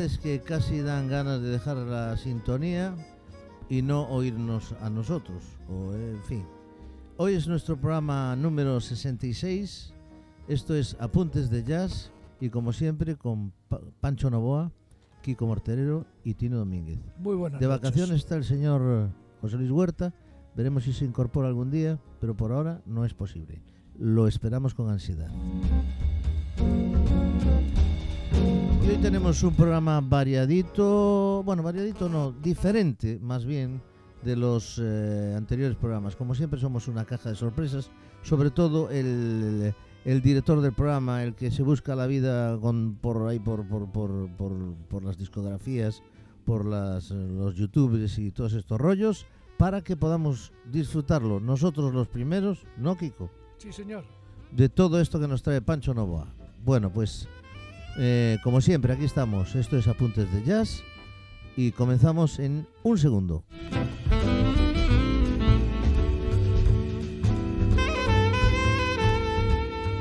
veces 0.00 0.18
que 0.18 0.40
casi 0.40 0.80
dan 0.80 1.08
ganas 1.08 1.42
de 1.42 1.50
dejar 1.50 1.76
la 1.76 2.16
sintonía 2.16 2.94
y 3.68 3.82
no 3.82 4.08
oírnos 4.08 4.74
a 4.80 4.88
nosotros, 4.88 5.42
o 5.68 5.92
en 5.92 6.22
fin. 6.22 6.42
Hoy 7.18 7.34
es 7.34 7.46
nuestro 7.46 7.76
programa 7.78 8.34
número 8.34 8.80
66. 8.80 9.92
Esto 10.48 10.74
es 10.74 10.96
Apuntes 11.00 11.50
de 11.50 11.64
Jazz 11.64 12.10
y 12.40 12.48
como 12.48 12.72
siempre 12.72 13.16
con 13.16 13.52
Pa- 13.68 13.80
Pancho 14.00 14.30
Novoa, 14.30 14.72
Kiko 15.20 15.46
Morterero 15.46 16.06
y 16.24 16.32
Tino 16.32 16.56
Domínguez. 16.56 16.98
Muy 17.18 17.36
buenas 17.36 17.60
De 17.60 17.66
noches. 17.66 17.82
vacaciones 17.82 18.16
está 18.16 18.36
el 18.36 18.44
señor 18.44 19.10
José 19.42 19.58
Luis 19.58 19.70
Huerta. 19.70 20.14
Veremos 20.56 20.84
si 20.84 20.94
se 20.94 21.04
incorpora 21.04 21.48
algún 21.48 21.70
día, 21.70 21.98
pero 22.22 22.34
por 22.34 22.52
ahora 22.52 22.80
no 22.86 23.04
es 23.04 23.12
posible. 23.12 23.60
Lo 23.98 24.26
esperamos 24.26 24.72
con 24.72 24.88
ansiedad. 24.88 25.28
Y 28.82 28.88
hoy 28.88 28.96
tenemos 28.96 29.42
un 29.42 29.54
programa 29.54 30.00
variadito, 30.00 31.42
bueno, 31.44 31.62
variadito 31.62 32.08
no, 32.08 32.32
diferente 32.32 33.18
más 33.20 33.44
bien 33.44 33.82
de 34.22 34.36
los 34.36 34.80
eh, 34.82 35.34
anteriores 35.36 35.76
programas. 35.76 36.16
Como 36.16 36.34
siempre 36.34 36.58
somos 36.58 36.88
una 36.88 37.04
caja 37.04 37.28
de 37.28 37.36
sorpresas, 37.36 37.90
sobre 38.22 38.50
todo 38.50 38.90
el, 38.90 39.74
el 40.04 40.22
director 40.22 40.60
del 40.60 40.72
programa, 40.72 41.22
el 41.22 41.34
que 41.34 41.50
se 41.50 41.62
busca 41.62 41.94
la 41.94 42.06
vida 42.06 42.58
con, 42.58 42.94
por 42.94 43.28
ahí, 43.28 43.38
por, 43.38 43.68
por, 43.68 43.90
por, 43.92 44.30
por, 44.36 44.52
por 44.88 45.04
las 45.04 45.18
discografías, 45.18 46.02
por 46.46 46.64
las, 46.64 47.10
eh, 47.10 47.14
los 47.14 47.54
youtubers 47.54 48.18
y 48.18 48.30
todos 48.30 48.54
estos 48.54 48.80
rollos, 48.80 49.26
para 49.58 49.82
que 49.82 49.94
podamos 49.96 50.52
disfrutarlo 50.72 51.38
nosotros 51.38 51.92
los 51.92 52.08
primeros, 52.08 52.64
¿no, 52.78 52.96
Kiko? 52.96 53.30
Sí, 53.58 53.72
señor. 53.72 54.04
de 54.52 54.70
todo 54.70 55.00
esto 55.00 55.20
que 55.20 55.28
nos 55.28 55.42
trae 55.42 55.60
Pancho 55.60 55.92
Novoa. 55.92 56.32
Bueno, 56.64 56.90
pues 56.90 57.28
eh, 57.98 58.38
como 58.42 58.60
siempre, 58.60 58.92
aquí 58.92 59.04
estamos. 59.04 59.54
Esto 59.54 59.76
es 59.78 59.88
Apuntes 59.88 60.32
de 60.32 60.42
Jazz 60.44 60.82
y 61.56 61.72
comenzamos 61.72 62.38
en 62.38 62.66
un 62.82 62.98
segundo. 62.98 63.44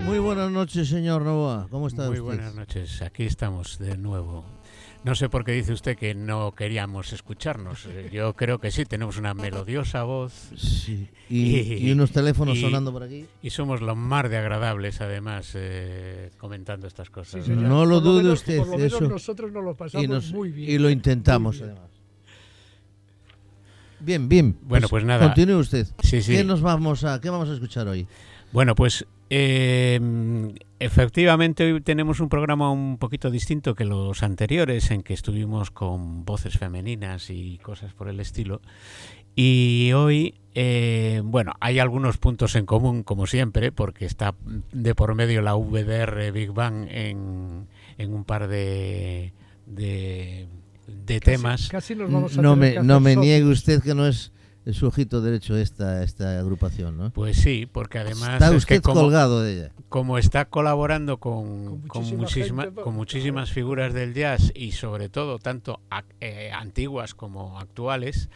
Muy 0.05 0.19
buenas 0.19 0.51
noches, 0.51 0.89
señor 0.89 1.21
Novoa. 1.23 1.67
¿Cómo 1.69 1.87
está 1.87 2.03
Muy 2.03 2.19
usted? 2.19 2.23
buenas 2.23 2.55
noches, 2.55 3.01
aquí 3.01 3.23
estamos 3.23 3.77
de 3.77 3.97
nuevo. 3.97 4.43
No 5.05 5.15
sé 5.15 5.29
por 5.29 5.45
qué 5.45 5.53
dice 5.53 5.71
usted 5.71 5.97
que 5.97 6.13
no 6.13 6.51
queríamos 6.53 7.13
escucharnos. 7.13 7.87
Yo 8.11 8.33
creo 8.35 8.59
que 8.59 8.69
sí, 8.69 8.83
tenemos 8.85 9.17
una 9.17 9.33
melodiosa 9.33 10.03
voz 10.03 10.33
Sí. 10.57 11.07
Y, 11.29 11.55
Y- 11.57 11.73
y 11.87 11.91
unos 11.91 12.11
teléfonos 12.11 12.57
y- 12.57 12.61
sonando 12.61 12.91
por 12.91 13.03
aquí. 13.03 13.25
y 13.41 13.49
somos 13.51 13.81
lo 13.81 13.95
más 13.95 14.29
de 14.29 14.37
agradables, 14.37 14.99
además, 14.99 15.51
eh, 15.55 16.31
comentando 16.37 16.85
estas 16.87 17.09
cosas. 17.09 17.45
Sí, 17.45 17.51
¿no? 17.51 17.85
lo 17.85 18.01
dude 18.01 18.23
menos- 18.23 18.39
usted, 18.39 18.57
Por 18.57 18.67
lo 18.67 18.77
menos 18.77 18.93
eso. 18.93 19.07
nosotros 19.07 19.51
nos 19.53 19.63
lo 19.63 19.75
pasamos 19.75 20.07
nos- 20.09 20.31
muy 20.33 20.51
bien. 20.51 20.69
y 20.71 20.77
lo 20.77 20.89
intentamos, 20.89 21.57
bien. 21.59 21.69
además. 21.71 21.89
Bien, 24.01 24.29
bien. 24.29 24.57
Bueno, 24.61 24.87
pues 24.89 25.03
nada. 25.03 25.25
Continúe 25.27 25.59
usted. 25.59 25.85
Sí, 26.03 26.21
sí. 26.21 26.31
¿Qué 26.33 26.43
nos 26.43 26.61
vamos 26.61 27.03
a, 27.03 27.19
qué 27.19 27.29
vamos 27.29 27.49
a 27.49 27.53
escuchar 27.53 27.87
hoy? 27.87 28.07
Bueno, 28.51 28.73
pues 28.75 29.05
eh, 29.29 29.99
efectivamente 30.79 31.71
hoy 31.73 31.81
tenemos 31.81 32.19
un 32.19 32.29
programa 32.29 32.71
un 32.71 32.97
poquito 32.97 33.29
distinto 33.29 33.75
que 33.75 33.85
los 33.85 34.23
anteriores, 34.23 34.91
en 34.91 35.03
que 35.03 35.13
estuvimos 35.13 35.71
con 35.71 36.25
voces 36.25 36.57
femeninas 36.57 37.29
y 37.29 37.57
cosas 37.59 37.93
por 37.93 38.09
el 38.09 38.19
estilo. 38.19 38.61
Y 39.35 39.91
hoy, 39.93 40.35
eh, 40.55 41.21
bueno, 41.23 41.53
hay 41.61 41.79
algunos 41.79 42.17
puntos 42.17 42.55
en 42.55 42.65
común, 42.65 43.03
como 43.03 43.25
siempre, 43.27 43.71
porque 43.71 44.05
está 44.05 44.35
de 44.73 44.95
por 44.95 45.15
medio 45.15 45.41
la 45.41 45.53
VDR 45.55 46.31
Big 46.31 46.51
Bang 46.51 46.87
en, 46.89 47.67
en 47.97 48.13
un 48.13 48.23
par 48.25 48.47
de, 48.47 49.31
de, 49.65 50.47
de 50.87 51.19
Casi- 51.19 51.31
temas. 51.31 51.67
Casi 51.69 51.95
nos 51.95 52.11
vamos 52.11 52.37
a 52.37 52.41
No 52.41 52.55
me, 52.55 52.81
no 52.81 52.99
me 52.99 53.15
niegue 53.15 53.45
usted 53.45 53.81
que 53.81 53.93
no 53.95 54.07
es 54.07 54.31
su 54.71 54.87
ojito 54.87 55.21
derecho 55.21 55.57
esta, 55.57 56.03
esta 56.03 56.39
agrupación, 56.39 56.97
¿no? 56.97 57.11
Pues 57.11 57.37
sí, 57.37 57.65
porque 57.71 57.97
además 57.99 58.33
Está 58.33 58.49
es 58.49 58.55
usted 58.55 58.75
que 58.77 58.81
como, 58.81 59.01
colgado 59.01 59.41
de 59.41 59.53
ella. 59.53 59.71
como 59.89 60.17
está 60.17 60.45
colaborando 60.45 61.17
con, 61.17 61.81
Con 61.81 61.87
con, 61.87 62.01
muchísima 62.03 62.21
muchísima- 62.23 62.63
gente, 62.65 62.81
con 62.81 62.93
muchísimas 62.95 63.51
figuras 63.51 63.93
del 63.93 64.13
jazz 64.13 64.51
y 64.55 64.73
sobre 64.73 65.09
todo 65.09 65.39
tanto 65.39 65.81
eh, 66.19 66.51
antiguas 66.53 67.13
como 67.15 67.57
actuales, 67.59 68.29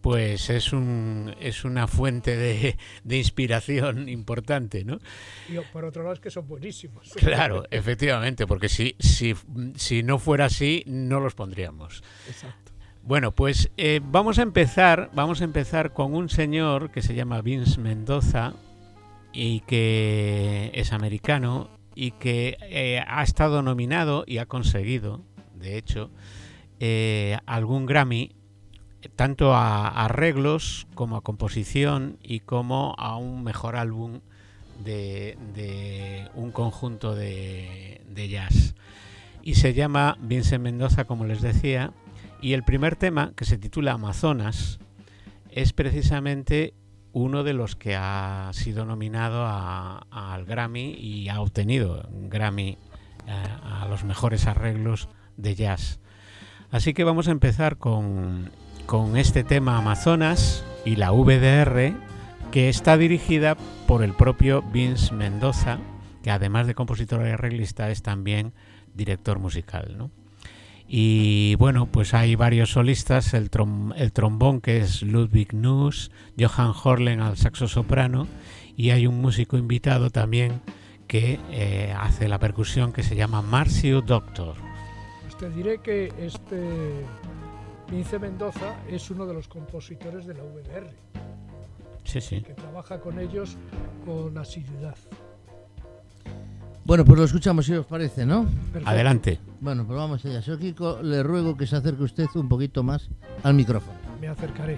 pues 0.00 0.50
es 0.50 0.72
un 0.74 1.34
es 1.40 1.64
una 1.64 1.86
fuente 1.86 2.36
de, 2.36 2.76
de 3.04 3.16
inspiración 3.18 4.08
importante, 4.08 4.84
¿no? 4.84 4.98
Y 5.48 5.58
por 5.72 5.84
otro 5.86 6.02
lado 6.02 6.14
es 6.14 6.20
que 6.20 6.30
son 6.30 6.46
buenísimos. 6.46 7.10
Claro, 7.16 7.64
efectivamente, 7.70 8.46
porque 8.46 8.68
si, 8.68 8.94
si, 8.98 9.34
si 9.76 10.02
no 10.02 10.18
fuera 10.18 10.44
así, 10.46 10.82
no 10.86 11.20
los 11.20 11.34
pondríamos. 11.34 12.02
Exacto. 12.28 12.63
Bueno, 13.06 13.32
pues 13.32 13.70
eh, 13.76 14.00
vamos 14.02 14.38
a 14.38 14.42
empezar, 14.42 15.10
vamos 15.12 15.42
a 15.42 15.44
empezar 15.44 15.92
con 15.92 16.14
un 16.14 16.30
señor 16.30 16.90
que 16.90 17.02
se 17.02 17.14
llama 17.14 17.42
Vince 17.42 17.78
Mendoza 17.78 18.54
y 19.30 19.60
que 19.60 20.70
es 20.72 20.90
americano 20.94 21.68
y 21.94 22.12
que 22.12 22.56
eh, 22.62 23.04
ha 23.06 23.22
estado 23.22 23.60
nominado 23.60 24.24
y 24.26 24.38
ha 24.38 24.46
conseguido, 24.46 25.20
de 25.54 25.76
hecho, 25.76 26.08
eh, 26.80 27.36
algún 27.44 27.84
Grammy 27.84 28.32
tanto 29.16 29.52
a 29.52 29.88
arreglos 29.88 30.86
como 30.94 31.16
a 31.16 31.20
composición 31.20 32.16
y 32.22 32.40
como 32.40 32.94
a 32.96 33.18
un 33.18 33.44
mejor 33.44 33.76
álbum 33.76 34.20
de, 34.82 36.26
un 36.34 36.52
conjunto 36.52 37.14
de, 37.14 38.00
de 38.08 38.28
jazz. 38.30 38.74
Y 39.42 39.56
se 39.56 39.74
llama 39.74 40.16
Vincent 40.22 40.64
Mendoza, 40.64 41.04
como 41.04 41.26
les 41.26 41.42
decía, 41.42 41.92
y 42.44 42.52
el 42.52 42.62
primer 42.62 42.94
tema, 42.94 43.32
que 43.34 43.46
se 43.46 43.56
titula 43.56 43.92
Amazonas, 43.92 44.78
es 45.48 45.72
precisamente 45.72 46.74
uno 47.12 47.42
de 47.42 47.54
los 47.54 47.74
que 47.74 47.96
ha 47.96 48.50
sido 48.52 48.84
nominado 48.84 49.46
al 49.46 50.44
Grammy 50.44 50.92
y 50.92 51.30
ha 51.30 51.40
obtenido 51.40 52.06
Grammy 52.12 52.76
eh, 53.26 53.46
a 53.62 53.86
los 53.88 54.04
mejores 54.04 54.46
arreglos 54.46 55.08
de 55.38 55.54
jazz. 55.54 56.00
Así 56.70 56.92
que 56.92 57.04
vamos 57.04 57.28
a 57.28 57.30
empezar 57.30 57.78
con, 57.78 58.50
con 58.84 59.16
este 59.16 59.42
tema 59.42 59.78
Amazonas 59.78 60.66
y 60.84 60.96
la 60.96 61.12
VDR, 61.12 61.94
que 62.52 62.68
está 62.68 62.98
dirigida 62.98 63.56
por 63.86 64.04
el 64.04 64.12
propio 64.12 64.60
Vince 64.60 65.14
Mendoza, 65.14 65.78
que 66.22 66.30
además 66.30 66.66
de 66.66 66.74
compositor 66.74 67.26
y 67.26 67.30
arreglista 67.30 67.88
es 67.88 68.02
también 68.02 68.52
director 68.92 69.38
musical. 69.38 69.94
¿no? 69.96 70.10
Y 70.86 71.54
bueno, 71.56 71.86
pues 71.86 72.12
hay 72.14 72.34
varios 72.36 72.70
solistas, 72.72 73.32
el, 73.34 73.50
trom- 73.50 73.94
el 73.96 74.12
trombón 74.12 74.60
que 74.60 74.78
es 74.78 75.02
Ludwig 75.02 75.54
Nuss, 75.54 76.10
Johann 76.38 76.72
Horlen 76.82 77.20
al 77.20 77.36
saxo 77.36 77.68
soprano 77.68 78.26
y 78.76 78.90
hay 78.90 79.06
un 79.06 79.20
músico 79.20 79.56
invitado 79.56 80.10
también 80.10 80.60
que 81.08 81.38
eh, 81.50 81.94
hace 81.98 82.28
la 82.28 82.38
percusión 82.38 82.92
que 82.92 83.02
se 83.02 83.16
llama 83.16 83.40
Marcio 83.42 84.02
Doctor. 84.02 84.56
Pues 85.22 85.36
te 85.38 85.48
diré 85.50 85.78
que 85.78 86.12
este 86.18 87.04
Vince 87.90 88.18
Mendoza 88.18 88.76
es 88.88 89.10
uno 89.10 89.26
de 89.26 89.34
los 89.34 89.48
compositores 89.48 90.26
de 90.26 90.34
la 90.34 90.42
VDR, 90.42 90.90
Sí, 92.04 92.20
sí. 92.20 92.42
que 92.42 92.52
trabaja 92.54 93.00
con 93.00 93.18
ellos 93.18 93.56
con 94.04 94.36
asiduidad. 94.36 94.96
Bueno, 96.84 97.04
pues 97.04 97.18
lo 97.18 97.24
escuchamos 97.24 97.64
si 97.64 97.72
os 97.72 97.86
parece, 97.86 98.26
¿no? 98.26 98.44
Perfecto. 98.44 98.88
Adelante. 98.88 99.40
Bueno, 99.60 99.86
pues 99.86 99.96
vamos 99.96 100.24
allá. 100.24 100.42
Señor 100.42 100.60
Kiko, 100.60 101.02
le 101.02 101.22
ruego 101.22 101.56
que 101.56 101.66
se 101.66 101.76
acerque 101.76 102.02
usted 102.02 102.26
un 102.34 102.48
poquito 102.48 102.82
más 102.82 103.08
al 103.42 103.54
micrófono. 103.54 103.96
Me 104.20 104.28
acercaré. 104.28 104.76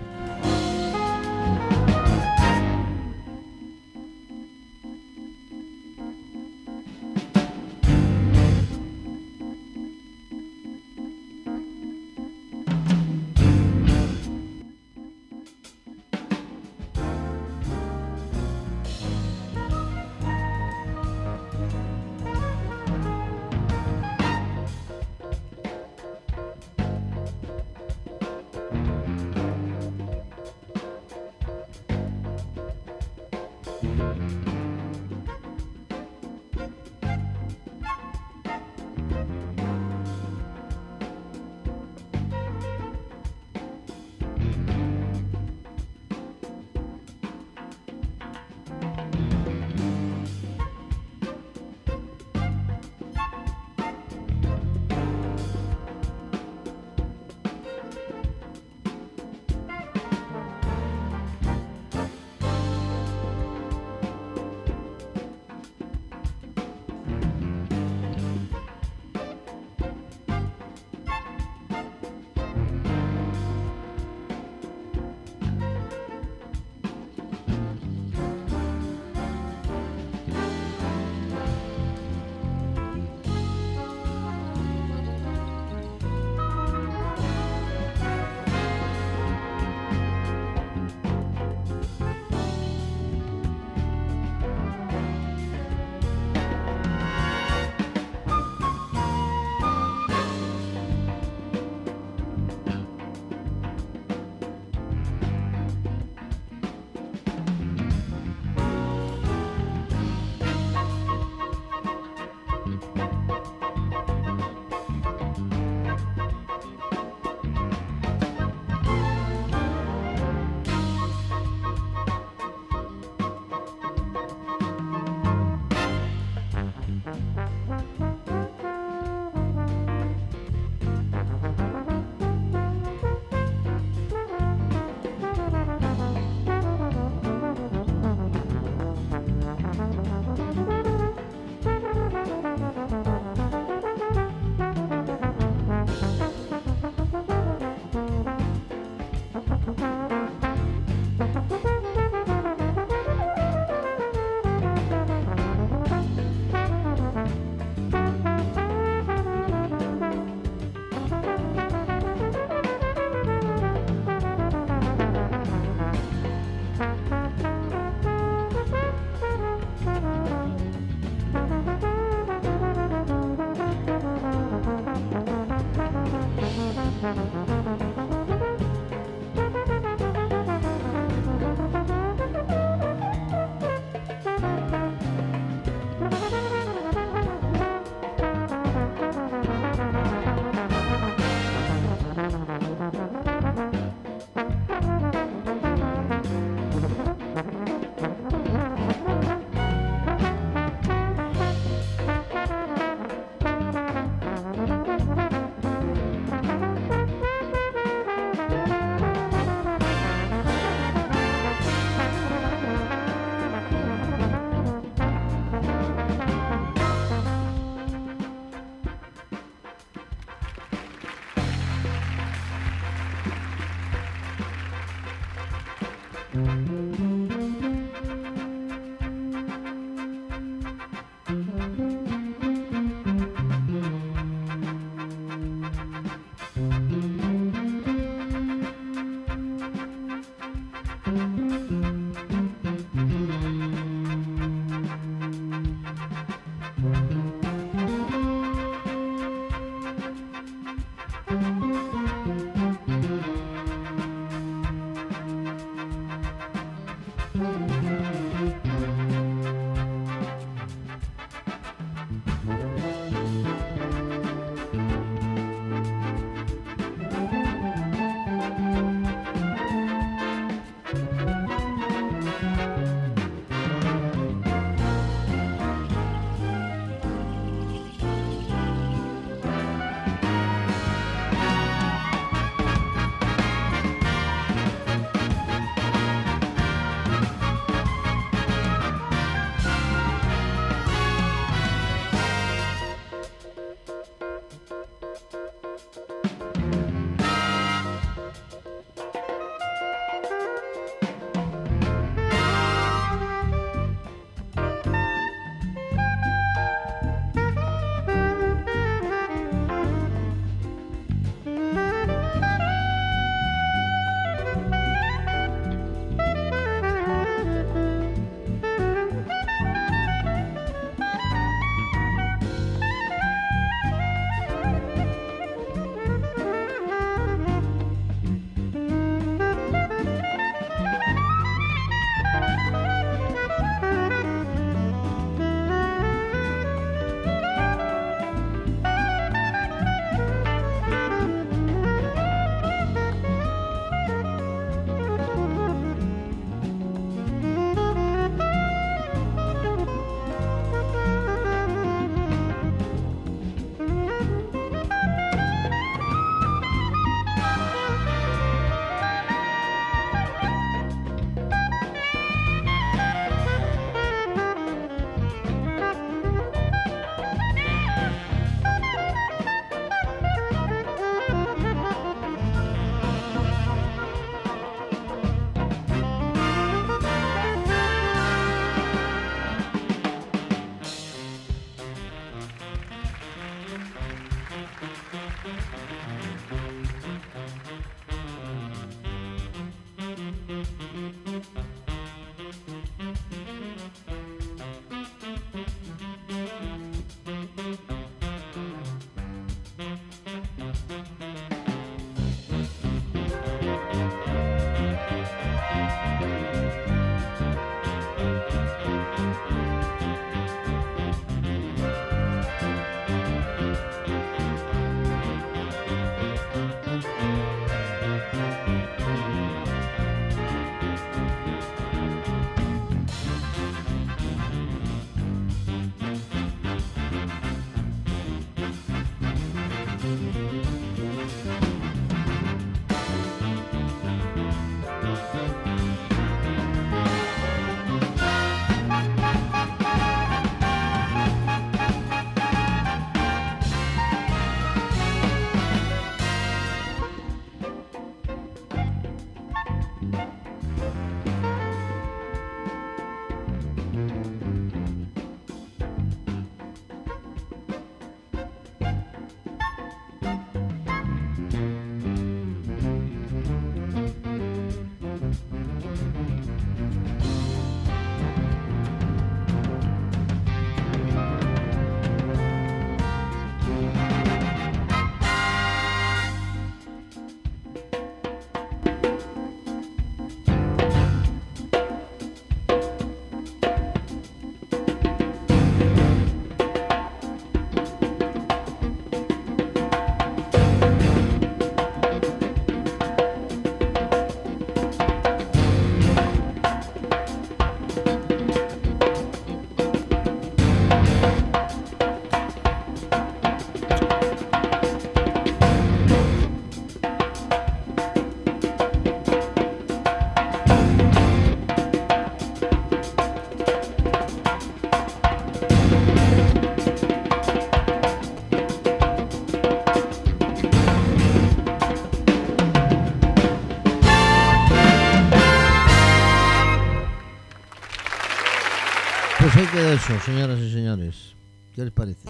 Eso, 529.78 530.18
señoras 530.20 530.58
y 530.60 530.70
señores. 530.72 531.34
¿Qué 531.74 531.84
les 531.84 531.92
parece? 531.92 532.28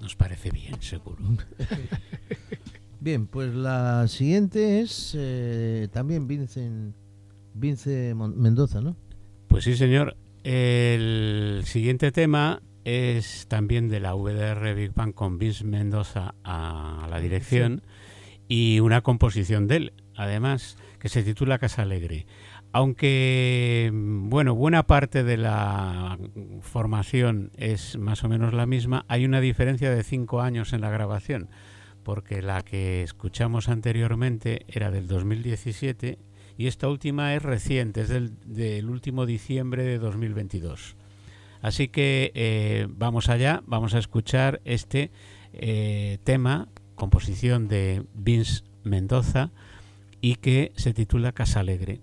Nos 0.00 0.16
parece 0.16 0.50
bien, 0.50 0.80
seguro. 0.80 1.18
bien, 3.00 3.26
pues 3.26 3.54
la 3.54 4.08
siguiente 4.08 4.80
es 4.80 5.14
eh, 5.18 5.88
también 5.92 6.26
Vincent, 6.26 6.94
Vince 7.52 8.14
Mendoza, 8.14 8.80
¿no? 8.80 8.96
Pues 9.48 9.64
sí, 9.64 9.76
señor. 9.76 10.16
El 10.42 11.62
siguiente 11.66 12.10
tema 12.12 12.62
es 12.84 13.46
también 13.46 13.90
de 13.90 14.00
la 14.00 14.14
VDR 14.14 14.74
Big 14.74 14.94
Bang 14.94 15.12
con 15.12 15.38
Vince 15.38 15.64
Mendoza 15.64 16.34
a 16.42 17.06
la 17.10 17.20
dirección 17.20 17.82
y 18.48 18.80
una 18.80 19.02
composición 19.02 19.68
de 19.68 19.76
él, 19.76 19.92
además, 20.16 20.78
que 20.98 21.10
se 21.10 21.22
titula 21.22 21.58
Casa 21.58 21.82
Alegre. 21.82 22.26
Aunque, 22.72 23.90
bueno, 23.92 24.54
buena 24.54 24.84
parte 24.86 25.24
de 25.24 25.36
la 25.36 26.18
formación 26.60 27.50
es 27.56 27.98
más 27.98 28.22
o 28.22 28.28
menos 28.28 28.54
la 28.54 28.66
misma, 28.66 29.04
hay 29.08 29.24
una 29.24 29.40
diferencia 29.40 29.90
de 29.90 30.04
cinco 30.04 30.40
años 30.40 30.72
en 30.72 30.80
la 30.80 30.90
grabación, 30.90 31.48
porque 32.04 32.42
la 32.42 32.62
que 32.62 33.02
escuchamos 33.02 33.68
anteriormente 33.68 34.66
era 34.68 34.92
del 34.92 35.08
2017 35.08 36.18
y 36.58 36.68
esta 36.68 36.88
última 36.88 37.34
es 37.34 37.42
reciente, 37.42 38.02
es 38.02 38.08
del, 38.08 38.88
último 38.88 39.26
diciembre 39.26 39.82
de 39.82 39.98
2022. 39.98 40.94
Así 41.62 41.88
que 41.88 42.30
eh, 42.34 42.86
vamos 42.88 43.28
allá, 43.28 43.62
vamos 43.66 43.94
a 43.94 43.98
escuchar 43.98 44.60
este 44.64 45.10
eh, 45.52 46.18
tema, 46.22 46.68
composición 46.94 47.66
de 47.66 48.04
Vince 48.14 48.62
Mendoza, 48.84 49.50
y 50.20 50.36
que 50.36 50.72
se 50.76 50.92
titula 50.92 51.32
Casa 51.32 51.60
Alegre. 51.60 52.00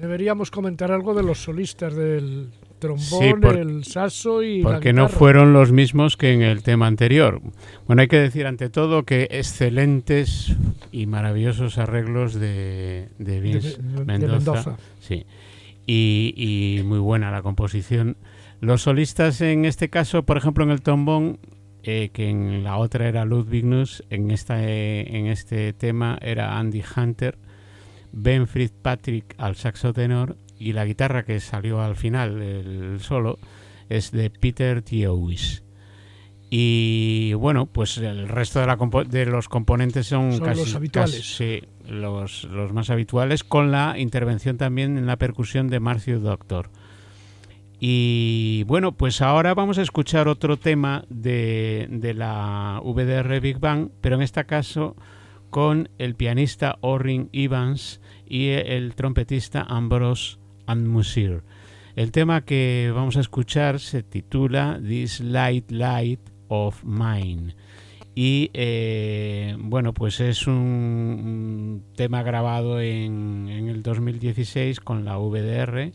Queríamos 0.00 0.50
comentar 0.50 0.90
algo 0.92 1.14
de 1.14 1.22
los 1.22 1.38
solistas 1.42 1.94
del 1.94 2.48
trombón, 2.78 3.40
por- 3.40 3.56
el 3.56 3.84
saxo 3.84 4.42
y 4.42 4.62
la 4.62 4.70
Porque 4.72 4.92
no 4.92 5.08
fueron 5.08 5.52
los 5.52 5.72
mismos 5.72 6.16
que 6.16 6.32
en 6.32 6.42
el 6.42 6.62
tema 6.62 6.86
anterior. 6.86 7.40
Bueno, 7.86 8.02
hay 8.02 8.08
que 8.08 8.18
decir 8.18 8.46
ante 8.46 8.68
todo 8.70 9.04
que 9.04 9.28
excelentes 9.30 10.54
y 10.92 11.06
maravillosos 11.06 11.78
arreglos 11.78 12.34
de, 12.34 13.08
de 13.18 13.40
Vince 13.40 13.76
de 13.80 14.04
Mendoza. 14.04 14.34
Mendoza. 14.36 14.76
Sí. 15.00 15.24
Y, 15.86 16.34
y 16.78 16.82
muy 16.82 16.98
buena 16.98 17.30
la 17.30 17.42
composición. 17.42 18.16
Los 18.60 18.82
solistas 18.82 19.40
en 19.40 19.64
este 19.64 19.88
caso, 19.90 20.24
por 20.24 20.36
ejemplo, 20.36 20.64
en 20.64 20.70
el 20.70 20.82
trombón, 20.82 21.38
eh, 21.82 22.10
que 22.12 22.28
en 22.28 22.64
la 22.64 22.78
otra 22.78 23.06
era 23.08 23.24
Ludwignus, 23.24 24.02
en, 24.10 24.30
esta, 24.30 24.64
eh, 24.64 25.16
en 25.16 25.26
este 25.26 25.72
tema 25.72 26.18
era 26.20 26.58
Andy 26.58 26.82
Hunter, 26.96 27.38
Ben 28.18 28.46
Fitzpatrick 28.46 29.34
al 29.38 29.56
saxo 29.56 29.92
tenor 29.92 30.36
y 30.58 30.72
la 30.72 30.84
guitarra 30.86 31.24
que 31.24 31.38
salió 31.40 31.82
al 31.82 31.96
final, 31.96 32.40
el 32.40 32.98
solo, 33.00 33.38
es 33.90 34.10
de 34.10 34.30
Peter 34.30 34.80
Tiowis. 34.82 35.62
Y 36.48 37.34
bueno, 37.34 37.66
pues 37.66 37.98
el 37.98 38.28
resto 38.28 38.60
de, 38.60 38.66
la 38.66 38.78
compo- 38.78 39.04
de 39.04 39.26
los 39.26 39.48
componentes 39.48 40.06
son, 40.06 40.32
Son 40.32 40.44
casi 40.46 40.60
los 40.60 40.74
habituales. 40.74 41.16
casi- 41.16 41.60
sí, 41.60 41.62
los, 41.92 42.44
los 42.44 42.72
más 42.72 42.88
habituales, 42.88 43.44
con 43.44 43.70
la 43.70 43.98
intervención 43.98 44.56
también 44.56 44.96
en 44.96 45.06
la 45.06 45.16
percusión 45.16 45.68
de 45.68 45.80
Marcio 45.80 46.20
Doctor. 46.20 46.70
Y 47.78 48.62
bueno, 48.66 48.92
pues 48.92 49.20
ahora 49.20 49.52
vamos 49.54 49.76
a 49.78 49.82
escuchar 49.82 50.28
otro 50.28 50.56
tema 50.56 51.04
de, 51.10 51.86
de 51.90 52.14
la 52.14 52.80
VDR 52.82 53.40
Big 53.40 53.58
Bang, 53.58 53.90
pero 54.00 54.16
en 54.16 54.22
este 54.22 54.44
caso 54.46 54.96
con 55.50 55.88
el 55.98 56.14
pianista 56.14 56.78
Orrin 56.80 57.28
Evans 57.32 58.00
y 58.26 58.48
el 58.48 58.94
trompetista 58.94 59.62
Ambrose 59.62 60.38
Anmusir. 60.66 61.42
El 61.94 62.12
tema 62.12 62.44
que 62.44 62.92
vamos 62.94 63.16
a 63.16 63.20
escuchar 63.20 63.80
se 63.80 64.02
titula 64.02 64.80
This 64.86 65.20
Light 65.20 65.70
Light 65.70 66.20
of 66.48 66.84
Mine. 66.84 67.54
Y 68.14 68.50
eh, 68.54 69.56
bueno, 69.58 69.92
pues 69.92 70.20
es 70.20 70.46
un, 70.46 71.84
tema 71.96 72.22
grabado 72.22 72.80
en, 72.80 73.48
en 73.50 73.68
el 73.68 73.82
2016 73.82 74.80
con 74.80 75.04
la 75.04 75.18
VDR 75.18 75.92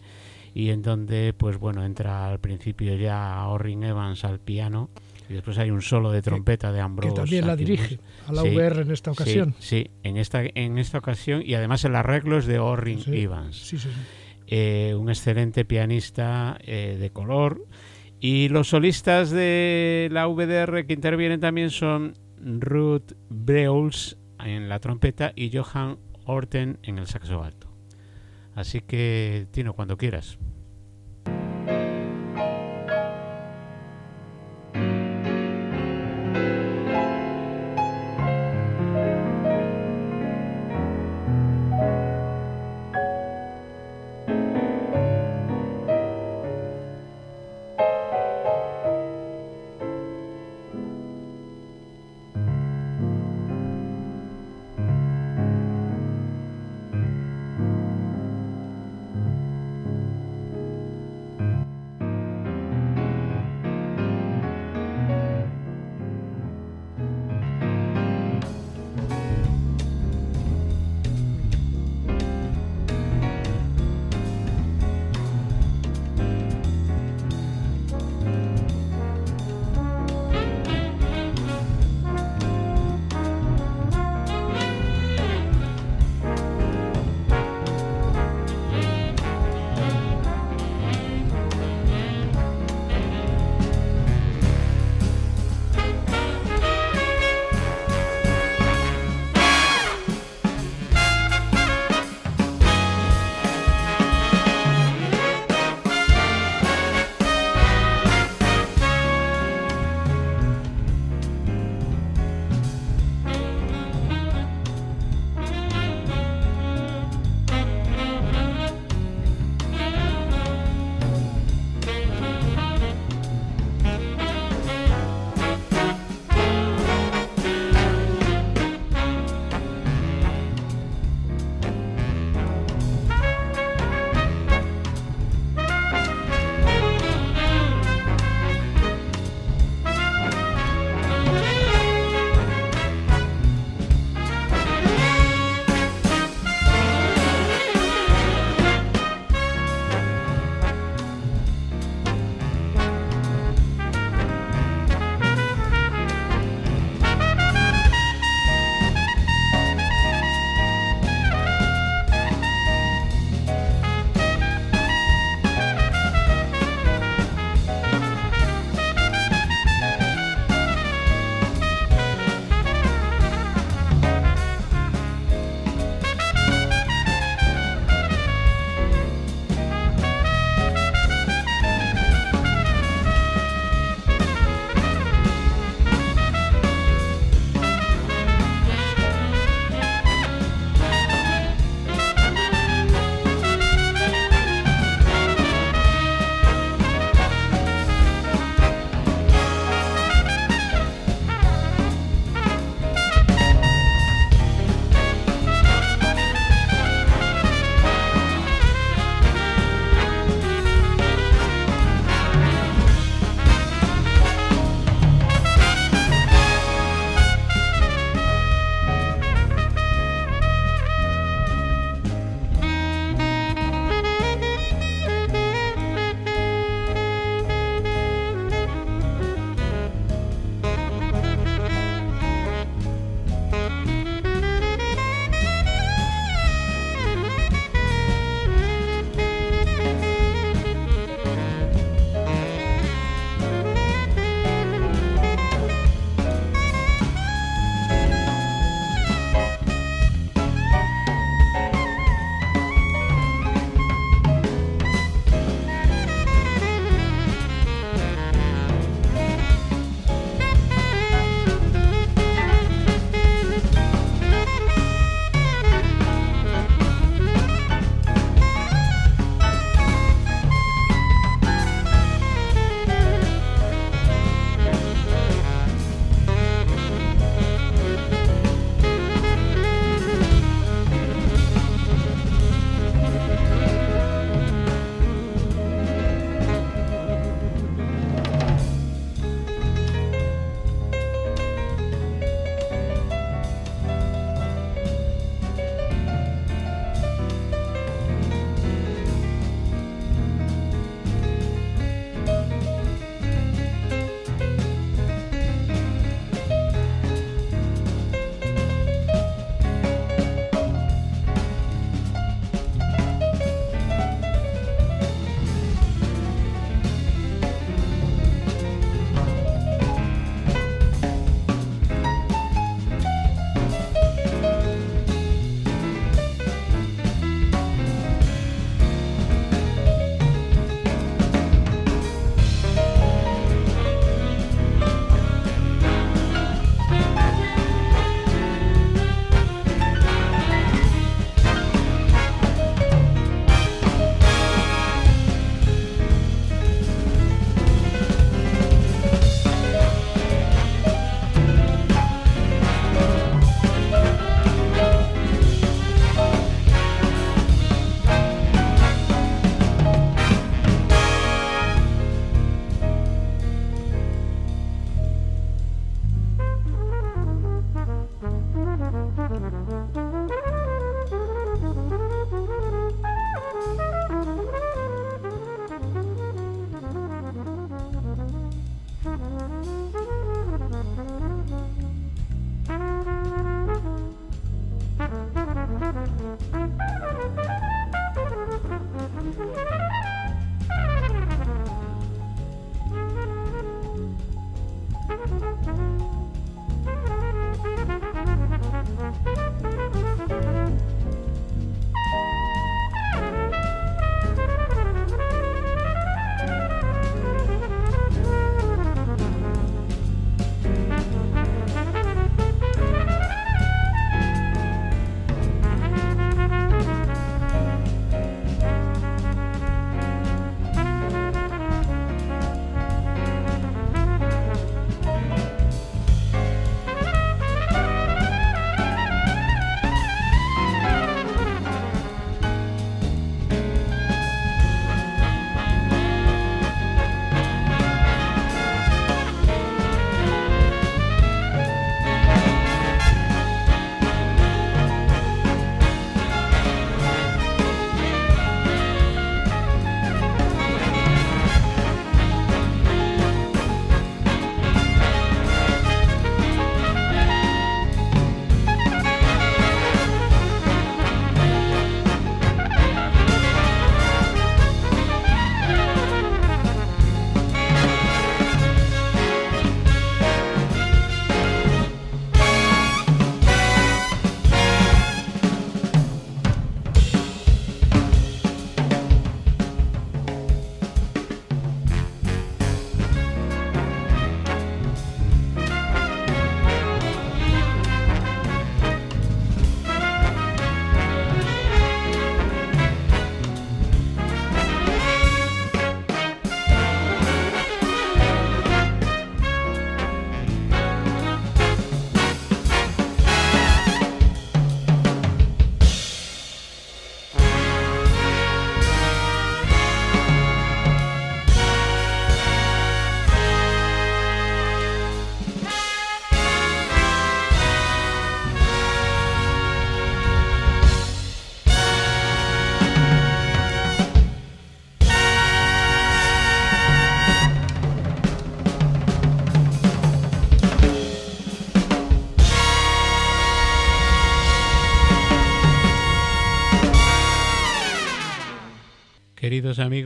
y 0.53 0.69
en 0.69 0.81
donde 0.81 1.33
pues 1.33 1.57
bueno 1.57 1.85
entra 1.85 2.27
al 2.27 2.39
principio 2.39 2.95
ya 2.95 3.45
Orrin 3.47 3.83
Evans 3.83 4.25
al 4.25 4.39
piano 4.39 4.89
y 5.31 5.35
después 5.35 5.57
hay 5.57 5.71
un 5.71 5.81
solo 5.81 6.11
de 6.11 6.21
trompeta 6.21 6.71
de 6.71 6.77
que 6.77 6.81
Ambrose. 6.81 7.15
también 7.15 7.47
la 7.47 7.55
dirige 7.55 7.99
a 8.27 8.33
la 8.33 8.41
Sí, 8.41 8.49
VR 8.49 8.81
en 8.81 8.91
esta 8.91 9.11
ocasión. 9.11 9.55
Sí, 9.59 9.83
sí, 9.85 9.91
en 10.03 10.17
esta, 10.17 10.41
en 10.43 10.77
esta 10.77 10.97
ocasión 10.97 11.41
y 11.45 11.53
además 11.53 11.83
el 11.85 11.95
arreglo 11.95 12.37
es 12.37 12.45
de 12.45 12.59
Orrin 12.59 12.99
Sí, 13.01 13.21
Evans, 13.21 13.87
eh, 14.47 14.93
un 14.97 15.09
excelente 15.09 15.65
pianista 15.65 16.57
eh, 16.61 16.97
de 16.99 17.09
color. 17.11 17.65
Y 18.19 18.49
los 18.49 18.67
solistas 18.69 19.31
de 19.31 20.09
la 20.11 20.27
VDR 20.27 20.85
que 20.85 20.93
intervienen 20.93 21.39
también 21.39 21.71
son 21.71 22.13
Ruth 22.39 23.13
Breuls 23.29 24.17
en 24.43 24.69
la 24.69 24.79
trompeta 24.79 25.33
y 25.35 25.49
Johan 25.55 25.97
Orten 26.25 26.77
en 26.83 26.99
el 26.99 27.07
saxo 27.07 27.43
alto. 27.43 27.71
Así 28.53 28.81
que, 28.81 29.47
Tino, 29.51 29.73
cuando 29.73 29.97
quieras. 29.97 30.37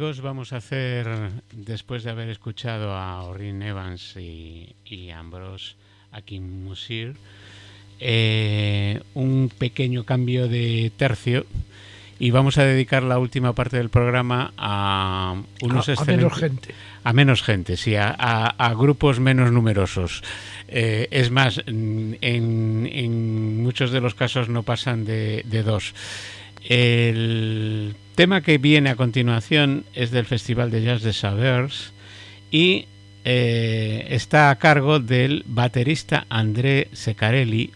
Amigos, 0.05 0.21
vamos 0.21 0.53
a 0.53 0.57
hacer, 0.57 1.07
después 1.51 2.03
de 2.03 2.11
haber 2.11 2.29
escuchado 2.29 2.91
a 2.91 3.23
Orrin 3.23 3.63
Evans 3.63 4.15
y, 4.17 4.75
y 4.85 5.09
Ambrose 5.09 5.77
Akin 6.11 6.63
Musir, 6.63 7.15
eh, 7.99 9.01
un 9.15 9.49
pequeño 9.57 10.03
cambio 10.03 10.47
de 10.47 10.91
tercio 10.95 11.47
y 12.19 12.29
vamos 12.29 12.59
a 12.59 12.65
dedicar 12.65 13.01
la 13.01 13.17
última 13.17 13.53
parte 13.53 13.77
del 13.77 13.89
programa 13.89 14.53
a 14.57 15.41
unos 15.63 15.89
a, 15.89 15.93
a 15.93 16.05
menos 16.05 16.33
gente. 16.33 16.75
A 17.03 17.11
menos 17.11 17.41
gente, 17.41 17.75
sí, 17.75 17.95
a, 17.95 18.11
a 18.11 18.73
grupos 18.75 19.19
menos 19.19 19.51
numerosos. 19.51 20.21
Eh, 20.67 21.07
es 21.09 21.31
más, 21.31 21.63
en, 21.65 22.19
en, 22.21 23.63
muchos 23.63 23.89
de 23.89 24.01
los 24.01 24.13
casos 24.13 24.49
no 24.49 24.62
pasan 24.62 25.03
de, 25.03 25.41
de 25.47 25.63
dos. 25.63 25.95
El 26.62 27.95
tema 28.15 28.41
que 28.41 28.57
viene 28.57 28.89
a 28.89 28.95
continuación 28.95 29.85
es 29.93 30.11
del 30.11 30.25
Festival 30.25 30.71
de 30.71 30.83
Jazz 30.83 31.01
de 31.03 31.13
Savers 31.13 31.93
y 32.51 32.87
eh, 33.23 34.07
está 34.09 34.49
a 34.49 34.57
cargo 34.57 34.99
del 34.99 35.43
baterista 35.47 36.25
André 36.29 36.89
Secarelli, 36.93 37.71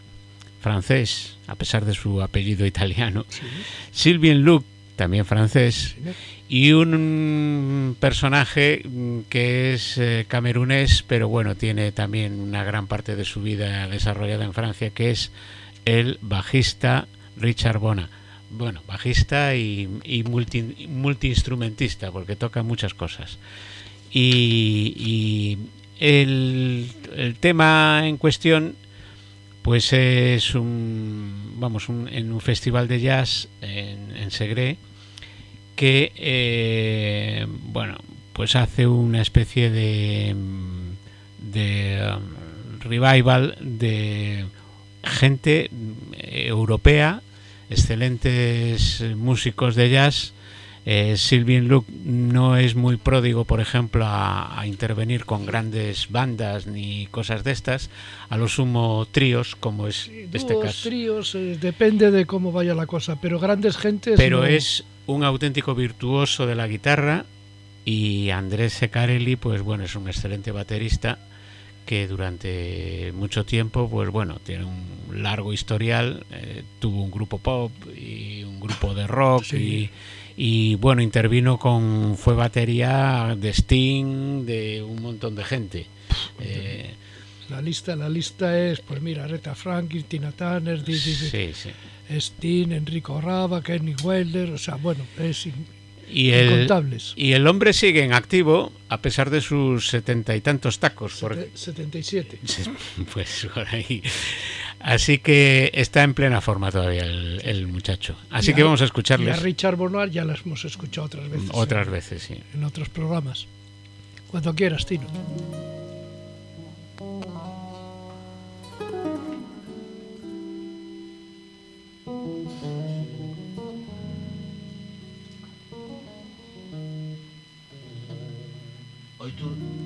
francés, 0.62 1.38
a 1.48 1.56
pesar 1.56 1.86
de 1.86 1.94
su 1.94 2.22
apellido 2.22 2.66
italiano, 2.66 3.26
Sí. 3.30 3.42
Sylvain 3.92 4.44
Luc, 4.44 4.64
también 4.96 5.26
francés, 5.26 5.96
y 6.48 6.74
un 6.74 7.96
personaje 8.00 8.82
mm, 8.84 9.20
que 9.30 9.74
es 9.74 9.98
eh, 9.98 10.26
camerunés, 10.28 11.04
pero 11.08 11.30
bueno, 11.30 11.56
tiene 11.56 11.92
también 11.92 12.40
una 12.40 12.64
gran 12.64 12.88
parte 12.88 13.16
de 13.16 13.26
su 13.26 13.42
vida 13.42 13.88
desarrollada 13.88 14.46
en 14.46 14.54
Francia, 14.54 14.90
que 14.90 15.12
es 15.12 15.32
el 15.86 16.18
bajista 16.22 17.08
Richard 17.38 17.80
Bona. 17.80 18.10
Bueno, 18.52 18.82
bajista 18.88 19.56
y, 19.56 20.24
multi, 20.28 20.88
multiinstrumentista, 20.88 22.12
porque 22.12 22.36
toca 22.36 22.64
muchas 22.64 22.94
cosas. 22.94 23.38
Y, 24.12 25.58
el, 26.00 26.90
tema 27.40 28.04
en 28.06 28.18
cuestión 28.18 28.76
pues 29.62 29.92
es 29.92 30.56
un 30.56 31.58
vamos 31.58 31.90
un, 31.90 32.08
en 32.08 32.32
un 32.32 32.40
festival 32.40 32.88
de 32.88 33.02
jazz 33.02 33.50
en, 33.62 34.32
Segre 34.32 34.78
que 35.76 36.14
eh, 36.16 37.46
bueno 37.66 37.98
pues 38.32 38.56
hace 38.56 38.88
una 38.88 39.22
especie 39.22 39.70
de 39.70 40.34
um, 40.34 40.96
revival 42.80 43.58
de 43.60 44.46
gente 45.04 45.70
europea 46.18 47.22
excelentes 47.70 49.04
músicos 49.16 49.76
de 49.76 49.90
jazz 49.90 50.34
eh, 50.86 51.18
Sylvain 51.18 51.68
Luc 51.68 51.88
no 51.90 52.58
es 52.58 52.74
muy 52.76 52.98
pródigo, 52.98 53.46
por 53.46 53.60
ejemplo, 53.60 54.06
a, 54.06 54.60
a, 54.60 54.66
intervenir 54.66 55.26
con 55.26 55.46
grandes 55.46 56.10
bandas 56.10 56.68
ni 56.68 57.08
cosas 57.08 57.44
de 57.44 57.52
estas, 57.52 57.90
a 58.30 58.38
lo 58.38 58.48
sumo 58.48 59.08
tríos, 59.12 59.56
como 59.56 59.88
es 59.88 60.10
este 60.34 60.58
caso. 60.58 60.90
tríos, 60.90 61.36
eh, 61.36 61.58
depende 61.62 62.12
de 62.12 62.26
cómo 62.26 62.52
vaya 62.52 62.74
la 62.74 62.88
cosa, 62.88 63.20
pero 63.22 63.40
grandes 63.40 63.78
gentes. 63.78 64.16
Pero 64.18 64.40
no. 64.40 64.46
es 64.46 64.86
un 65.06 65.24
auténtico 65.24 65.76
virtuoso 65.76 66.48
de 66.48 66.56
la 66.56 66.68
guitarra 66.68 67.26
y 67.84 68.30
Andrés 68.30 68.74
Secarelli, 68.74 69.36
pues 69.36 69.62
bueno, 69.62 69.84
es 69.84 69.96
un 69.96 70.08
excelente 70.08 70.52
baterista 70.52 71.20
que 71.90 72.08
durante 72.08 73.12
mucho 73.16 73.46
tiempo, 73.46 73.90
pues 73.90 74.12
bueno, 74.12 74.38
tiene 74.46 74.64
un 74.64 75.24
largo 75.24 75.54
historial, 75.54 76.24
eh, 76.30 76.62
tuvo 76.80 77.02
un 77.02 77.10
grupo 77.10 77.40
pop 77.40 77.72
y 77.98 78.44
un 78.44 78.60
grupo 78.60 78.94
de 78.94 79.08
rock 79.08 79.44
Sí. 79.46 79.90
y, 80.38 80.72
y 80.72 80.76
bueno, 80.76 81.02
intervino 81.02 81.58
con, 81.58 82.16
fue 82.16 82.36
batería 82.36 83.36
de 83.36 83.50
Sting, 83.50 84.46
de 84.46 84.84
un 84.84 85.02
montón 85.02 85.34
de 85.36 85.44
gente. 85.44 85.88
Eh, 86.40 86.94
La 87.50 87.60
lista, 87.60 87.96
la 87.96 88.08
lista 88.08 88.56
es, 88.70 88.82
pues 88.82 89.02
mira, 89.02 89.24
Aretha 89.24 89.56
Franklin, 89.56 90.04
Tina 90.04 90.32
Turner, 90.32 90.86
sí, 90.86 90.96
sí. 91.00 91.70
Sting, 92.20 92.72
Enrico 92.72 93.20
Rava, 93.20 93.64
Kenny 93.64 93.96
Wilder, 94.04 94.52
o 94.52 94.60
sea, 94.60 94.76
bueno, 94.76 95.04
es 95.18 95.48
Y 96.12 96.32
el, 96.32 96.52
incontables. 96.52 97.14
y 97.16 97.34
el 97.34 97.46
hombre 97.48 97.74
sigue 97.74 98.04
en 98.04 98.14
activo 98.14 98.72
a 98.90 99.02
pesar 99.02 99.30
de 99.30 99.42
sus 99.42 99.88
setenta 99.88 100.36
y 100.36 100.42
tantos 100.42 100.80
tacos. 100.80 101.18
Porque, 101.20 101.50
Sete- 101.54 101.58
77. 101.58 102.40
Sí, 102.46 102.64
Pues 103.14 103.48
por 103.54 103.68
ahí. 103.68 104.02
Así 104.80 105.18
que 105.20 105.72
está 105.74 106.04
en 106.04 106.14
plena 106.14 106.40
forma 106.42 106.72
todavía 106.72 107.04
el, 107.04 107.42
el 107.44 107.68
muchacho. 107.68 108.16
Así 108.32 108.52
Y 108.52 108.54
que 108.56 108.62
a- 108.62 108.66
vamos 108.66 108.80
a 108.82 108.84
Y 108.84 108.86
a 108.86 108.88
escucharles 108.88 109.42
Richard 109.42 109.76
Bonar 109.76 110.10
ya 110.10 110.24
las 110.26 110.42
hemos 110.46 110.64
escuchado 110.66 111.06
otras 111.08 111.30
veces. 111.30 111.50
otras 111.54 111.88
en, 111.88 111.94
veces, 111.94 112.24
sí. 112.24 112.38
En 112.54 112.64
otros 112.64 112.90
programas. 112.90 113.46
Cuando 114.32 114.54
quieras, 114.56 114.86
Tino. 114.86 115.08
Hoy 129.20 129.34
tú. 129.34 129.79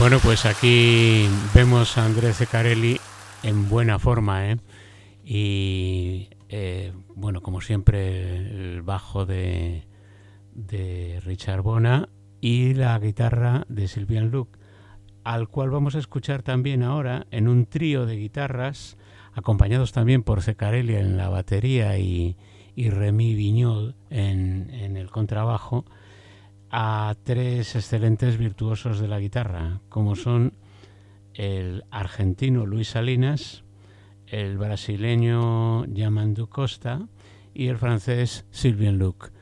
Bueno, 0.00 0.18
pues 0.22 0.46
aquí 0.46 1.28
vemos 1.54 1.98
a 1.98 2.06
Andrés 2.06 2.38
Zecarelli 2.38 2.98
en 3.42 3.68
buena 3.68 3.98
forma, 3.98 4.50
¿eh? 4.50 4.56
Y 5.22 6.30
eh, 6.48 6.94
bueno, 7.14 7.42
como 7.42 7.60
siempre, 7.60 8.36
el 8.36 8.80
bajo 8.80 9.26
de, 9.26 9.86
de 10.54 11.20
Richard 11.22 11.60
Bona 11.60 12.08
y 12.40 12.72
la 12.72 12.98
guitarra 12.98 13.66
de 13.68 13.88
Sylvian 13.88 14.30
Luke, 14.30 14.58
al 15.22 15.48
cual 15.48 15.68
vamos 15.68 15.94
a 15.94 15.98
escuchar 15.98 16.42
también 16.42 16.82
ahora 16.82 17.26
en 17.30 17.46
un 17.46 17.66
trío 17.66 18.06
de 18.06 18.16
guitarras, 18.16 18.96
acompañados 19.34 19.92
también 19.92 20.22
por 20.22 20.40
Zecarelli 20.40 20.96
en 20.96 21.18
la 21.18 21.28
batería 21.28 21.98
y, 21.98 22.38
y 22.74 22.88
Remy 22.88 23.34
Viñol 23.34 23.96
en, 24.08 24.70
en 24.70 24.96
el 24.96 25.10
contrabajo 25.10 25.84
a 26.70 27.14
tres 27.24 27.74
excelentes 27.74 28.38
virtuosos 28.38 29.00
de 29.00 29.08
la 29.08 29.18
guitarra, 29.18 29.80
como 29.88 30.14
son 30.14 30.54
el 31.34 31.84
argentino 31.90 32.66
Luis 32.66 32.88
Salinas, 32.88 33.64
el 34.26 34.58
brasileño 34.58 35.84
Yamandu 35.86 36.48
Costa 36.48 37.08
y 37.54 37.66
el 37.66 37.78
francés 37.78 38.46
Sylvain 38.50 38.98
Luc. 38.98 39.32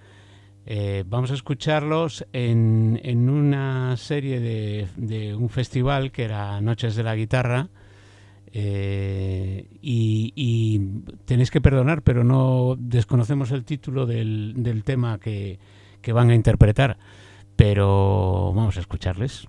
Eh, 0.64 1.04
vamos 1.06 1.30
a 1.30 1.34
escucharlos 1.34 2.26
en, 2.32 3.00
en 3.02 3.28
una 3.28 3.96
serie 3.96 4.40
de, 4.40 4.88
de, 4.96 5.34
un 5.34 5.48
festival 5.48 6.12
que 6.12 6.24
era 6.24 6.60
Noches 6.60 6.94
de 6.94 7.02
la 7.02 7.14
Guitarra. 7.16 7.68
Eh, 8.50 9.66
y, 9.82 10.32
y, 10.34 11.02
tenéis 11.26 11.50
que 11.50 11.60
perdonar, 11.60 12.02
pero 12.02 12.24
no 12.24 12.76
desconocemos 12.78 13.50
el 13.50 13.64
título 13.64 14.06
del, 14.06 14.54
del 14.56 14.84
tema 14.84 15.18
que, 15.18 15.58
que 16.02 16.12
van 16.12 16.30
a 16.30 16.34
interpretar, 16.34 16.98
pero 17.56 18.52
vamos 18.54 18.76
a 18.76 18.80
escucharles. 18.80 19.48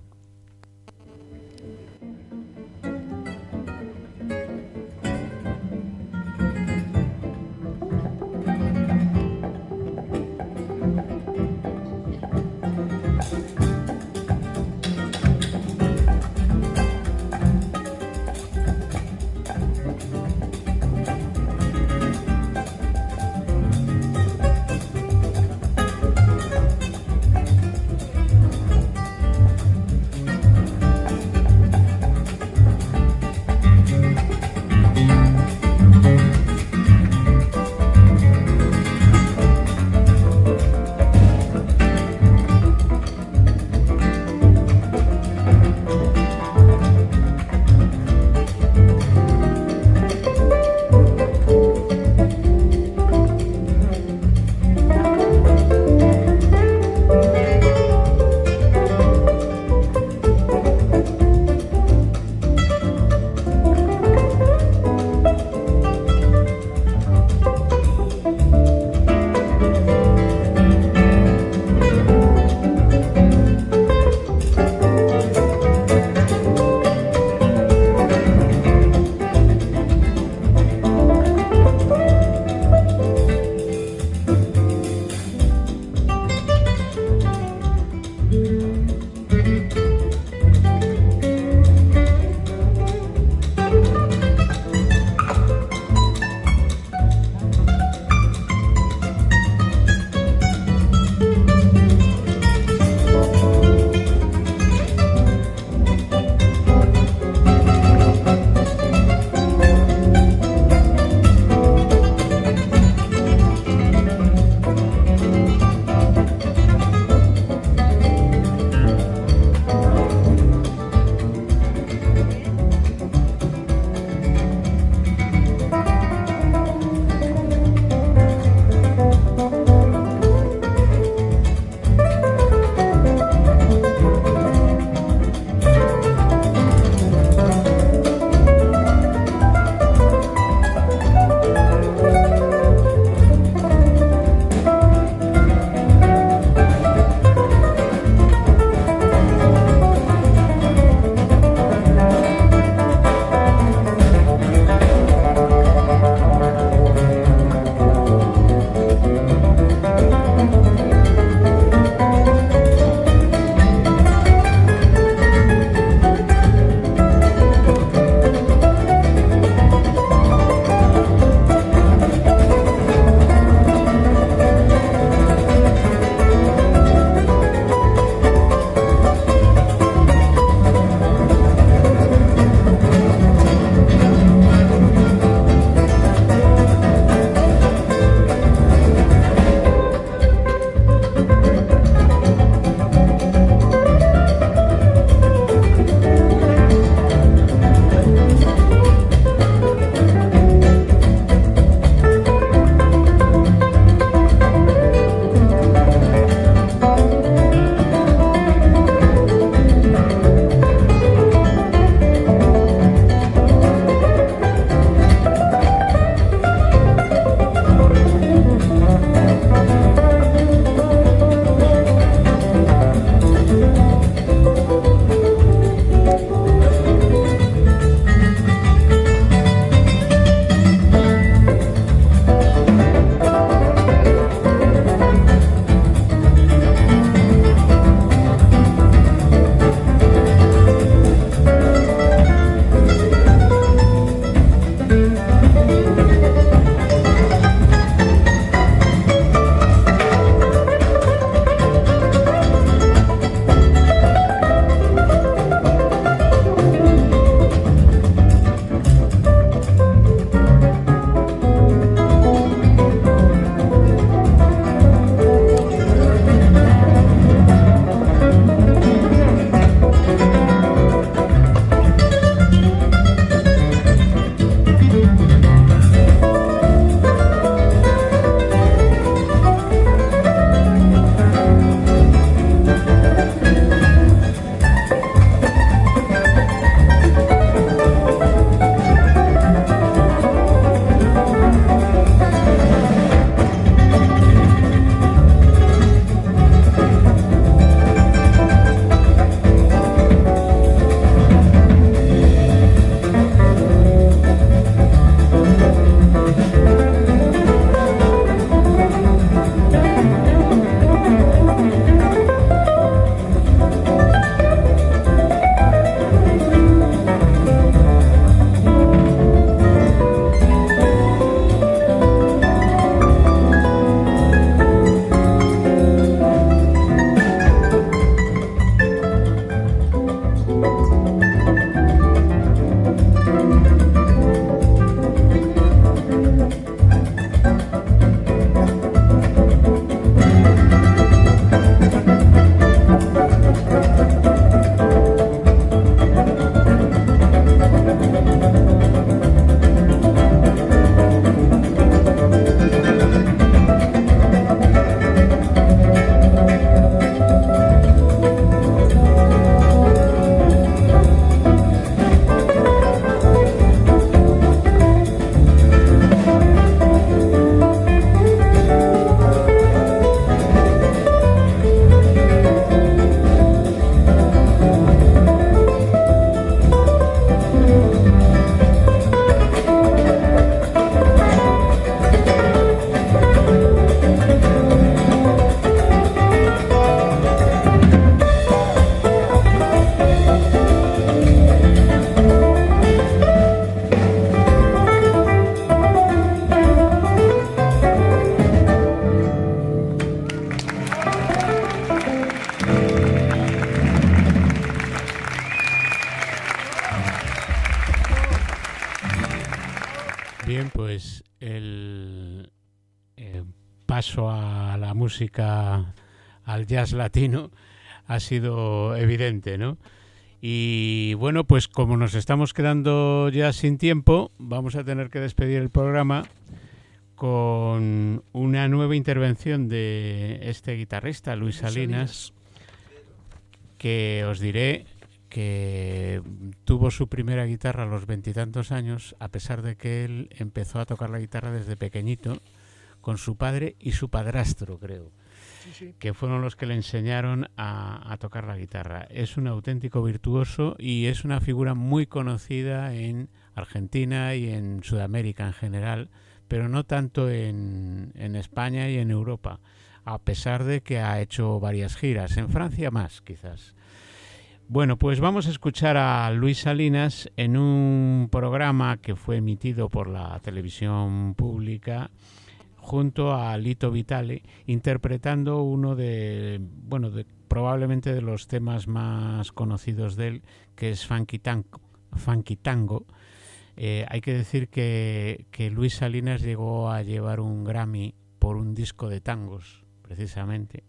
Música, 415.20 415.92
al 416.44 416.66
jazz 416.66 416.92
latino, 416.92 417.50
ha 418.06 418.20
sido 418.20 418.96
evidente, 418.96 419.58
¿no? 419.58 419.76
Y 420.40 421.12
bueno, 421.14 421.44
pues 421.44 421.68
como 421.68 421.98
nos 421.98 422.14
estamos 422.14 422.54
quedando 422.54 423.28
ya 423.28 423.52
sin 423.52 423.76
tiempo, 423.76 424.32
vamos 424.38 424.76
a 424.76 424.84
tener 424.84 425.10
que 425.10 425.20
despedir 425.20 425.60
el 425.60 425.68
programa 425.68 426.22
con 427.16 428.24
una 428.32 428.66
nueva 428.68 428.96
intervención 428.96 429.68
de 429.68 430.40
este 430.44 430.74
guitarrista, 430.76 431.36
Luis 431.36 431.56
Salinas, 431.56 432.32
que 433.76 434.24
os 434.26 434.40
diré 434.40 434.86
que 435.28 436.22
tuvo 436.64 436.90
su 436.90 437.08
primera 437.08 437.44
guitarra 437.44 437.82
a 437.82 437.86
los 437.86 438.06
veintitantos 438.06 438.72
años, 438.72 439.14
a 439.18 439.28
pesar 439.28 439.60
de 439.60 439.76
que 439.76 440.06
él 440.06 440.30
empezó 440.38 440.80
a 440.80 440.86
tocar 440.86 441.10
la 441.10 441.18
guitarra 441.18 441.52
desde 441.52 441.76
pequeñito 441.76 442.40
con 443.00 443.18
su 443.18 443.36
padre 443.36 443.76
y 443.78 443.92
su 443.92 444.08
padrastro, 444.08 444.78
creo 444.78 445.12
que 445.98 446.14
fueron 446.14 446.42
los 446.42 446.56
que 446.56 446.66
le 446.66 446.74
enseñaron 446.74 447.48
a, 447.56 448.16
tocar 448.18 448.44
la 448.44 448.56
guitarra. 448.56 449.06
Es 449.10 449.36
un 449.36 449.46
auténtico 449.46 450.02
virtuoso 450.02 450.76
y 450.78 451.06
es 451.06 451.24
una 451.24 451.40
figura 451.40 451.74
muy 451.74 452.06
conocida 452.06 452.94
en 452.94 453.28
Argentina 453.54 454.34
y 454.34 454.50
en 454.50 454.82
Sudamérica 454.82 455.46
en 455.46 455.52
general, 455.52 456.10
pero 456.48 456.68
no 456.68 456.84
tanto 456.84 457.30
en, 457.30 458.12
en 458.14 458.36
España 458.36 458.88
y 458.88 458.98
en 458.98 459.10
Europa, 459.10 459.60
a 460.04 460.18
pesar 460.18 460.64
de 460.64 460.80
que 460.80 460.98
ha 460.98 461.20
hecho 461.20 461.60
varias 461.60 461.96
giras. 461.96 462.36
En 462.36 462.50
Francia 462.50 462.90
más, 462.90 463.20
quizás. 463.20 463.74
Bueno, 464.68 464.96
pues 464.96 465.20
vamos 465.20 465.46
a 465.46 465.50
escuchar 465.50 465.96
a 465.96 466.30
Luis 466.30 466.58
Salinas 466.58 467.28
en 467.36 467.56
un 467.56 468.28
programa 468.30 468.98
que 468.98 469.16
fue 469.16 469.36
emitido 469.36 469.88
por 469.88 470.08
la 470.08 470.38
televisión 470.40 471.34
pública 471.34 472.10
junto 472.90 473.32
a 473.32 473.56
Lito 473.56 473.92
Vitale, 473.92 474.42
interpretando 474.66 475.62
uno 475.62 475.94
de, 475.94 476.58
bueno, 476.60 477.12
probablemente 477.46 478.12
de 478.12 478.20
los 478.20 478.48
temas 478.48 478.88
más 478.88 479.52
conocidos 479.52 480.16
de 480.16 480.26
él, 480.26 480.42
que 480.74 480.90
es 480.90 481.06
Funky 481.06 481.38
Tango. 481.38 481.80
Funky 482.16 482.56
Tango. 482.56 483.06
Eh, 483.76 484.06
hay 484.08 484.20
que 484.20 484.34
decir 484.34 484.68
que, 484.70 485.46
que 485.52 485.70
Luis 485.70 485.94
Salinas 485.94 486.42
llegó 486.42 486.90
a 486.90 487.02
llevar 487.02 487.38
un 487.38 487.62
Grammy 487.62 488.16
por 488.40 488.56
un 488.56 488.74
disco 488.74 489.08
de 489.08 489.20
tangos, 489.20 489.84
precisamente. 490.02 490.82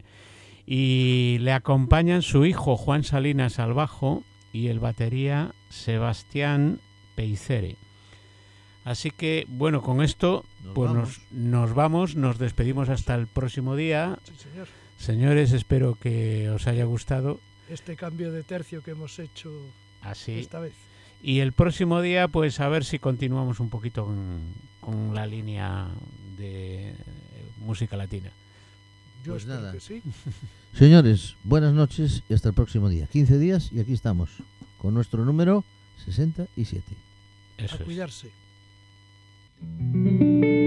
Y 0.65 1.37
le 1.41 1.53
acompañan 1.53 2.23
su 2.23 2.47
hijo 2.47 2.77
Juan 2.77 3.03
Salinas 3.03 3.59
al 3.59 3.75
bajo 3.75 4.23
y 4.51 4.69
el 4.69 4.79
batería 4.79 5.53
Sebastián 5.69 6.79
Peicere. 7.15 7.77
Así 8.83 9.11
que, 9.11 9.45
bueno, 9.47 9.81
con 9.81 10.01
esto 10.01 10.43
nos 10.63 10.73
pues 10.73 10.91
vamos. 10.91 11.21
Nos, 11.31 11.73
vamos, 11.73 12.15
nos 12.15 12.39
despedimos 12.39 12.89
hasta 12.89 13.13
el 13.15 13.27
próximo 13.27 13.75
día. 13.75 14.17
Señores, 14.97 15.51
espero 15.51 15.95
que 15.95 16.49
os 16.49 16.67
haya 16.67 16.85
gustado. 16.85 17.39
Este 17.69 17.95
cambio 17.95 18.31
de 18.31 18.43
tercio 18.43 18.81
que 18.81 18.91
hemos 18.91 19.19
hecho 19.19 19.51
Así. 20.01 20.33
esta 20.33 20.59
vez. 20.59 20.73
Y 21.21 21.39
el 21.39 21.53
próximo 21.53 22.01
día, 22.01 22.27
pues 22.27 22.59
a 22.59 22.67
ver 22.69 22.83
si 22.83 22.97
continuamos 22.97 23.59
un 23.59 23.69
poquito 23.69 24.11
con, 24.79 25.13
la 25.13 25.27
línea 25.27 25.87
de 26.37 26.95
música 27.59 27.95
latina. 27.95 28.31
Yo 29.23 29.33
pues 29.33 29.45
nada. 29.45 29.71
Que 29.71 29.79
sí. 29.79 30.01
Señores, 30.73 31.35
buenas 31.43 31.73
noches 31.73 32.23
y 32.27 32.33
hasta 32.33 32.49
el 32.49 32.55
próximo 32.55 32.89
día. 32.89 33.05
15 33.05 33.37
días 33.37 33.71
y 33.71 33.79
aquí 33.79 33.93
estamos 33.93 34.31
con 34.79 34.95
nuestro 34.95 35.23
número 35.23 35.63
67. 36.05 36.95
Eso 37.57 37.75
a 37.75 37.77
cuidarse. 37.79 38.31
Thank 39.61 40.43
you. 40.43 40.60